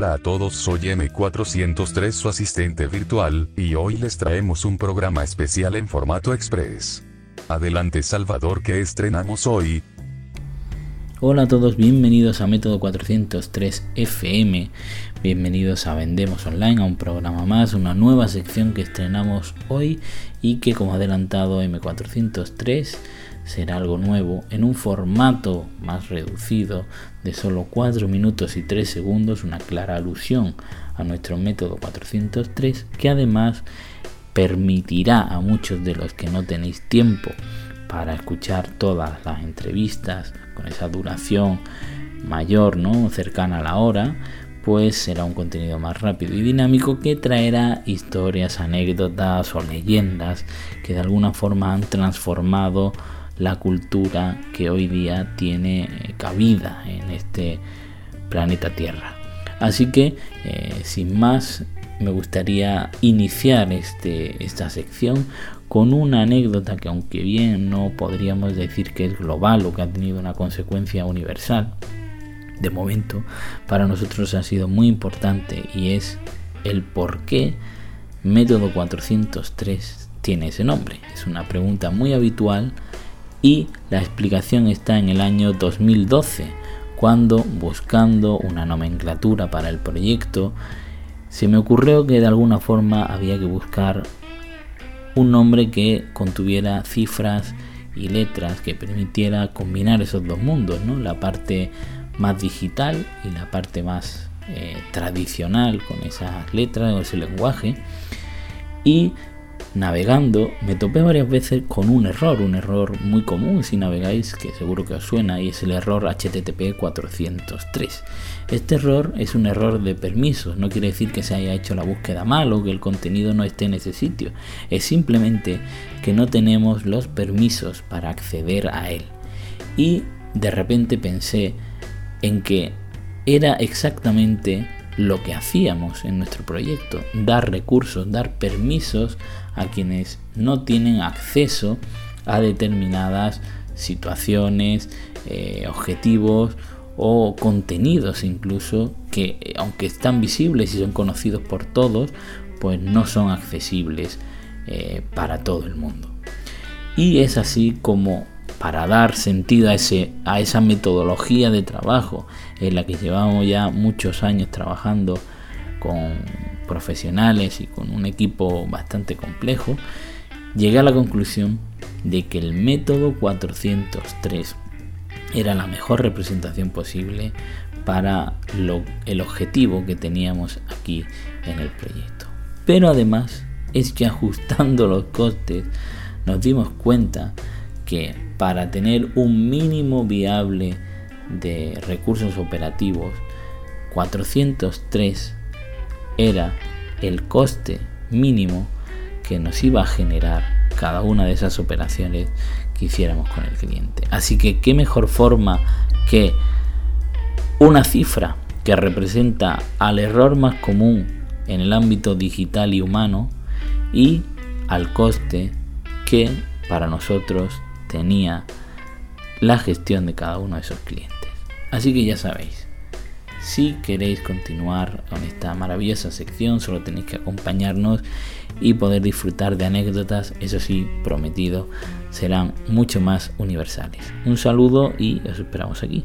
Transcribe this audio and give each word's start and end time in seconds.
Hola 0.00 0.14
a 0.14 0.18
todos, 0.18 0.54
soy 0.54 0.80
M403 0.80 2.12
su 2.12 2.30
asistente 2.30 2.86
virtual, 2.86 3.50
y 3.54 3.74
hoy 3.74 3.98
les 3.98 4.16
traemos 4.16 4.64
un 4.64 4.78
programa 4.78 5.22
especial 5.22 5.76
en 5.76 5.88
formato 5.88 6.32
express. 6.32 7.04
Adelante 7.48 8.02
Salvador, 8.02 8.62
¿qué 8.62 8.80
estrenamos 8.80 9.46
hoy? 9.46 9.82
Hola 11.20 11.42
a 11.42 11.48
todos, 11.48 11.76
bienvenidos 11.76 12.40
a 12.40 12.46
Método 12.46 12.80
403 12.80 13.88
FM, 13.94 14.70
bienvenidos 15.22 15.86
a 15.86 15.94
Vendemos 15.94 16.46
Online, 16.46 16.80
a 16.80 16.86
un 16.86 16.96
programa 16.96 17.44
más, 17.44 17.74
una 17.74 17.92
nueva 17.92 18.26
sección 18.28 18.72
que 18.72 18.80
estrenamos 18.80 19.54
hoy 19.68 20.00
y 20.40 20.60
que 20.60 20.72
como 20.72 20.94
adelantado 20.94 21.62
M403 21.62 22.96
será 23.44 23.76
algo 23.76 23.98
nuevo 23.98 24.44
en 24.50 24.64
un 24.64 24.74
formato 24.74 25.66
más 25.80 26.08
reducido 26.08 26.86
de 27.24 27.34
solo 27.34 27.66
4 27.70 28.08
minutos 28.08 28.56
y 28.56 28.62
3 28.62 28.88
segundos, 28.88 29.44
una 29.44 29.58
clara 29.58 29.96
alusión 29.96 30.54
a 30.96 31.04
nuestro 31.04 31.36
método 31.36 31.76
403 31.76 32.86
que 32.98 33.08
además 33.08 33.64
permitirá 34.32 35.22
a 35.22 35.40
muchos 35.40 35.84
de 35.84 35.94
los 35.94 36.14
que 36.14 36.28
no 36.28 36.44
tenéis 36.44 36.82
tiempo 36.88 37.30
para 37.88 38.14
escuchar 38.14 38.68
todas 38.68 39.24
las 39.24 39.42
entrevistas 39.42 40.32
con 40.54 40.68
esa 40.68 40.88
duración 40.88 41.60
mayor, 42.24 42.76
¿no? 42.76 43.10
cercana 43.10 43.58
a 43.58 43.62
la 43.62 43.76
hora, 43.76 44.16
pues 44.64 44.96
será 44.96 45.24
un 45.24 45.34
contenido 45.34 45.78
más 45.78 46.00
rápido 46.00 46.34
y 46.34 46.42
dinámico 46.42 47.00
que 47.00 47.16
traerá 47.16 47.82
historias, 47.86 48.60
anécdotas 48.60 49.54
o 49.54 49.60
leyendas 49.60 50.44
que 50.84 50.94
de 50.94 51.00
alguna 51.00 51.32
forma 51.32 51.72
han 51.72 51.80
transformado 51.80 52.92
la 53.40 53.56
cultura 53.56 54.38
que 54.52 54.70
hoy 54.70 54.86
día 54.86 55.34
tiene 55.36 55.84
eh, 55.84 56.14
cabida 56.16 56.84
en 56.86 57.10
este 57.10 57.58
planeta 58.28 58.70
Tierra. 58.70 59.16
Así 59.58 59.86
que, 59.86 60.16
eh, 60.44 60.80
sin 60.84 61.18
más, 61.18 61.64
me 62.00 62.10
gustaría 62.10 62.90
iniciar 63.00 63.72
este, 63.72 64.42
esta 64.44 64.70
sección 64.70 65.26
con 65.68 65.92
una 65.92 66.22
anécdota 66.22 66.76
que 66.76 66.88
aunque 66.88 67.22
bien 67.22 67.70
no 67.70 67.92
podríamos 67.96 68.56
decir 68.56 68.92
que 68.92 69.06
es 69.06 69.18
global 69.18 69.64
o 69.64 69.74
que 69.74 69.82
ha 69.82 69.90
tenido 69.90 70.18
una 70.18 70.34
consecuencia 70.34 71.04
universal, 71.04 71.74
de 72.60 72.70
momento 72.70 73.24
para 73.66 73.86
nosotros 73.86 74.34
ha 74.34 74.42
sido 74.42 74.68
muy 74.68 74.86
importante 74.86 75.64
y 75.74 75.92
es 75.92 76.18
el 76.64 76.82
por 76.82 77.20
qué 77.20 77.54
método 78.22 78.70
403 78.72 80.10
tiene 80.20 80.48
ese 80.48 80.64
nombre. 80.64 81.00
Es 81.14 81.26
una 81.26 81.48
pregunta 81.48 81.90
muy 81.90 82.12
habitual 82.12 82.72
y 83.42 83.68
la 83.88 83.98
explicación 83.98 84.66
está 84.66 84.98
en 84.98 85.08
el 85.08 85.20
año 85.20 85.52
2012, 85.52 86.46
cuando 86.96 87.38
buscando 87.38 88.38
una 88.38 88.66
nomenclatura 88.66 89.50
para 89.50 89.68
el 89.68 89.78
proyecto, 89.78 90.52
se 91.28 91.48
me 91.48 91.56
ocurrió 91.56 92.06
que 92.06 92.20
de 92.20 92.26
alguna 92.26 92.58
forma 92.58 93.04
había 93.04 93.38
que 93.38 93.46
buscar 93.46 94.02
un 95.14 95.30
nombre 95.30 95.70
que 95.70 96.04
contuviera 96.12 96.82
cifras 96.84 97.54
y 97.96 98.08
letras 98.08 98.60
que 98.60 98.74
permitiera 98.74 99.52
combinar 99.52 100.02
esos 100.02 100.26
dos 100.26 100.38
mundos, 100.38 100.80
¿no? 100.84 100.96
la 100.96 101.18
parte 101.18 101.70
más 102.18 102.40
digital 102.40 103.06
y 103.24 103.30
la 103.30 103.50
parte 103.50 103.82
más 103.82 104.30
eh, 104.48 104.76
tradicional 104.92 105.82
con 105.86 106.02
esas 106.02 106.52
letras 106.52 106.92
o 106.92 107.00
ese 107.00 107.16
lenguaje. 107.16 107.76
Y 108.84 109.12
navegando 109.74 110.50
me 110.66 110.74
topé 110.74 111.00
varias 111.00 111.28
veces 111.28 111.62
con 111.68 111.88
un 111.88 112.06
error, 112.06 112.40
un 112.40 112.54
error 112.54 113.00
muy 113.00 113.22
común 113.22 113.62
si 113.62 113.76
navegáis, 113.76 114.34
que 114.34 114.52
seguro 114.52 114.84
que 114.84 114.94
os 114.94 115.04
suena, 115.04 115.40
y 115.40 115.48
es 115.48 115.62
el 115.62 115.70
error 115.70 116.08
HTTP 116.08 116.76
403. 116.76 118.04
Este 118.50 118.74
error 118.74 119.14
es 119.16 119.34
un 119.34 119.46
error 119.46 119.82
de 119.82 119.94
permisos, 119.94 120.56
no 120.56 120.68
quiere 120.68 120.88
decir 120.88 121.12
que 121.12 121.22
se 121.22 121.34
haya 121.34 121.54
hecho 121.54 121.74
la 121.74 121.84
búsqueda 121.84 122.24
mal 122.24 122.52
o 122.52 122.62
que 122.64 122.70
el 122.70 122.80
contenido 122.80 123.32
no 123.32 123.44
esté 123.44 123.66
en 123.66 123.74
ese 123.74 123.92
sitio, 123.92 124.32
es 124.70 124.84
simplemente 124.84 125.60
que 126.02 126.12
no 126.12 126.26
tenemos 126.26 126.84
los 126.84 127.06
permisos 127.06 127.82
para 127.82 128.10
acceder 128.10 128.68
a 128.68 128.90
él. 128.90 129.02
Y 129.76 130.02
de 130.34 130.50
repente 130.50 130.98
pensé 130.98 131.54
en 132.22 132.42
que 132.42 132.72
era 133.26 133.54
exactamente 133.54 134.66
lo 135.06 135.22
que 135.22 135.34
hacíamos 135.34 136.04
en 136.04 136.18
nuestro 136.18 136.44
proyecto, 136.44 137.00
dar 137.14 137.50
recursos, 137.50 138.10
dar 138.10 138.34
permisos 138.38 139.16
a 139.54 139.66
quienes 139.66 140.18
no 140.36 140.62
tienen 140.62 141.00
acceso 141.00 141.78
a 142.26 142.40
determinadas 142.40 143.40
situaciones, 143.74 144.90
eh, 145.26 145.66
objetivos 145.68 146.56
o 146.96 147.34
contenidos 147.34 148.24
incluso 148.24 148.94
que 149.10 149.38
eh, 149.40 149.54
aunque 149.56 149.86
están 149.86 150.20
visibles 150.20 150.74
y 150.74 150.78
son 150.78 150.92
conocidos 150.92 151.40
por 151.40 151.64
todos, 151.64 152.10
pues 152.60 152.78
no 152.78 153.06
son 153.06 153.30
accesibles 153.30 154.18
eh, 154.66 155.02
para 155.14 155.42
todo 155.42 155.66
el 155.66 155.76
mundo. 155.76 156.10
Y 156.96 157.20
es 157.20 157.38
así 157.38 157.78
como 157.80 158.26
para 158.60 158.86
dar 158.86 159.16
sentido 159.16 159.70
a, 159.70 159.74
ese, 159.74 160.12
a 160.26 160.38
esa 160.38 160.60
metodología 160.60 161.48
de 161.48 161.62
trabajo 161.62 162.26
en 162.60 162.74
la 162.74 162.84
que 162.84 162.92
llevamos 162.92 163.46
ya 163.46 163.70
muchos 163.70 164.22
años 164.22 164.50
trabajando 164.50 165.18
con 165.78 166.18
profesionales 166.68 167.62
y 167.62 167.66
con 167.66 167.90
un 167.90 168.04
equipo 168.04 168.66
bastante 168.66 169.16
complejo, 169.16 169.78
llegué 170.54 170.78
a 170.78 170.82
la 170.82 170.92
conclusión 170.92 171.58
de 172.04 172.26
que 172.26 172.36
el 172.36 172.52
método 172.52 173.14
403 173.18 174.54
era 175.34 175.54
la 175.54 175.66
mejor 175.66 176.02
representación 176.02 176.68
posible 176.68 177.32
para 177.86 178.34
el 179.06 179.20
objetivo 179.22 179.86
que 179.86 179.96
teníamos 179.96 180.60
aquí 180.68 181.06
en 181.46 181.60
el 181.60 181.70
proyecto. 181.70 182.26
Pero 182.66 182.90
además 182.90 183.42
es 183.72 183.94
que 183.94 184.04
ajustando 184.04 184.86
los 184.86 185.04
costes 185.04 185.64
nos 186.26 186.42
dimos 186.42 186.68
cuenta 186.68 187.32
que 187.90 188.14
para 188.38 188.70
tener 188.70 189.08
un 189.16 189.50
mínimo 189.50 190.04
viable 190.04 190.76
de 191.28 191.76
recursos 191.88 192.38
operativos, 192.38 193.10
403 193.92 195.34
era 196.16 196.52
el 197.02 197.24
coste 197.24 197.80
mínimo 198.10 198.68
que 199.26 199.40
nos 199.40 199.64
iba 199.64 199.82
a 199.82 199.86
generar 199.86 200.68
cada 200.78 201.02
una 201.02 201.24
de 201.24 201.32
esas 201.32 201.58
operaciones 201.58 202.28
que 202.78 202.84
hiciéramos 202.84 203.28
con 203.28 203.42
el 203.42 203.56
cliente. 203.56 204.04
Así 204.12 204.38
que 204.38 204.60
qué 204.60 204.72
mejor 204.72 205.08
forma 205.08 205.58
que 206.08 206.32
una 207.58 207.82
cifra 207.82 208.36
que 208.62 208.76
representa 208.76 209.58
al 209.80 209.98
error 209.98 210.36
más 210.36 210.54
común 210.60 211.24
en 211.48 211.60
el 211.60 211.72
ámbito 211.72 212.14
digital 212.14 212.72
y 212.72 212.82
humano 212.82 213.28
y 213.92 214.22
al 214.68 214.92
coste 214.92 215.50
que 216.06 216.30
para 216.68 216.86
nosotros 216.86 217.60
tenía 217.90 218.44
la 219.40 219.58
gestión 219.58 220.06
de 220.06 220.14
cada 220.14 220.38
uno 220.38 220.56
de 220.56 220.62
esos 220.62 220.78
clientes. 220.80 221.16
Así 221.70 221.92
que 221.92 222.04
ya 222.04 222.16
sabéis, 222.16 222.66
si 223.42 223.74
queréis 223.82 224.20
continuar 224.20 225.04
con 225.08 225.22
esta 225.24 225.54
maravillosa 225.54 226.10
sección, 226.10 226.60
solo 226.60 226.82
tenéis 226.82 227.06
que 227.06 227.16
acompañarnos 227.16 228.02
y 228.60 228.74
poder 228.74 229.02
disfrutar 229.02 229.56
de 229.56 229.64
anécdotas, 229.64 230.34
eso 230.40 230.60
sí, 230.60 230.86
prometido, 231.02 231.68
serán 232.10 232.52
mucho 232.68 233.00
más 233.00 233.32
universales. 233.38 234.12
Un 234.26 234.36
saludo 234.36 234.92
y 234.98 235.20
os 235.28 235.38
esperamos 235.38 235.82
aquí. 235.82 236.04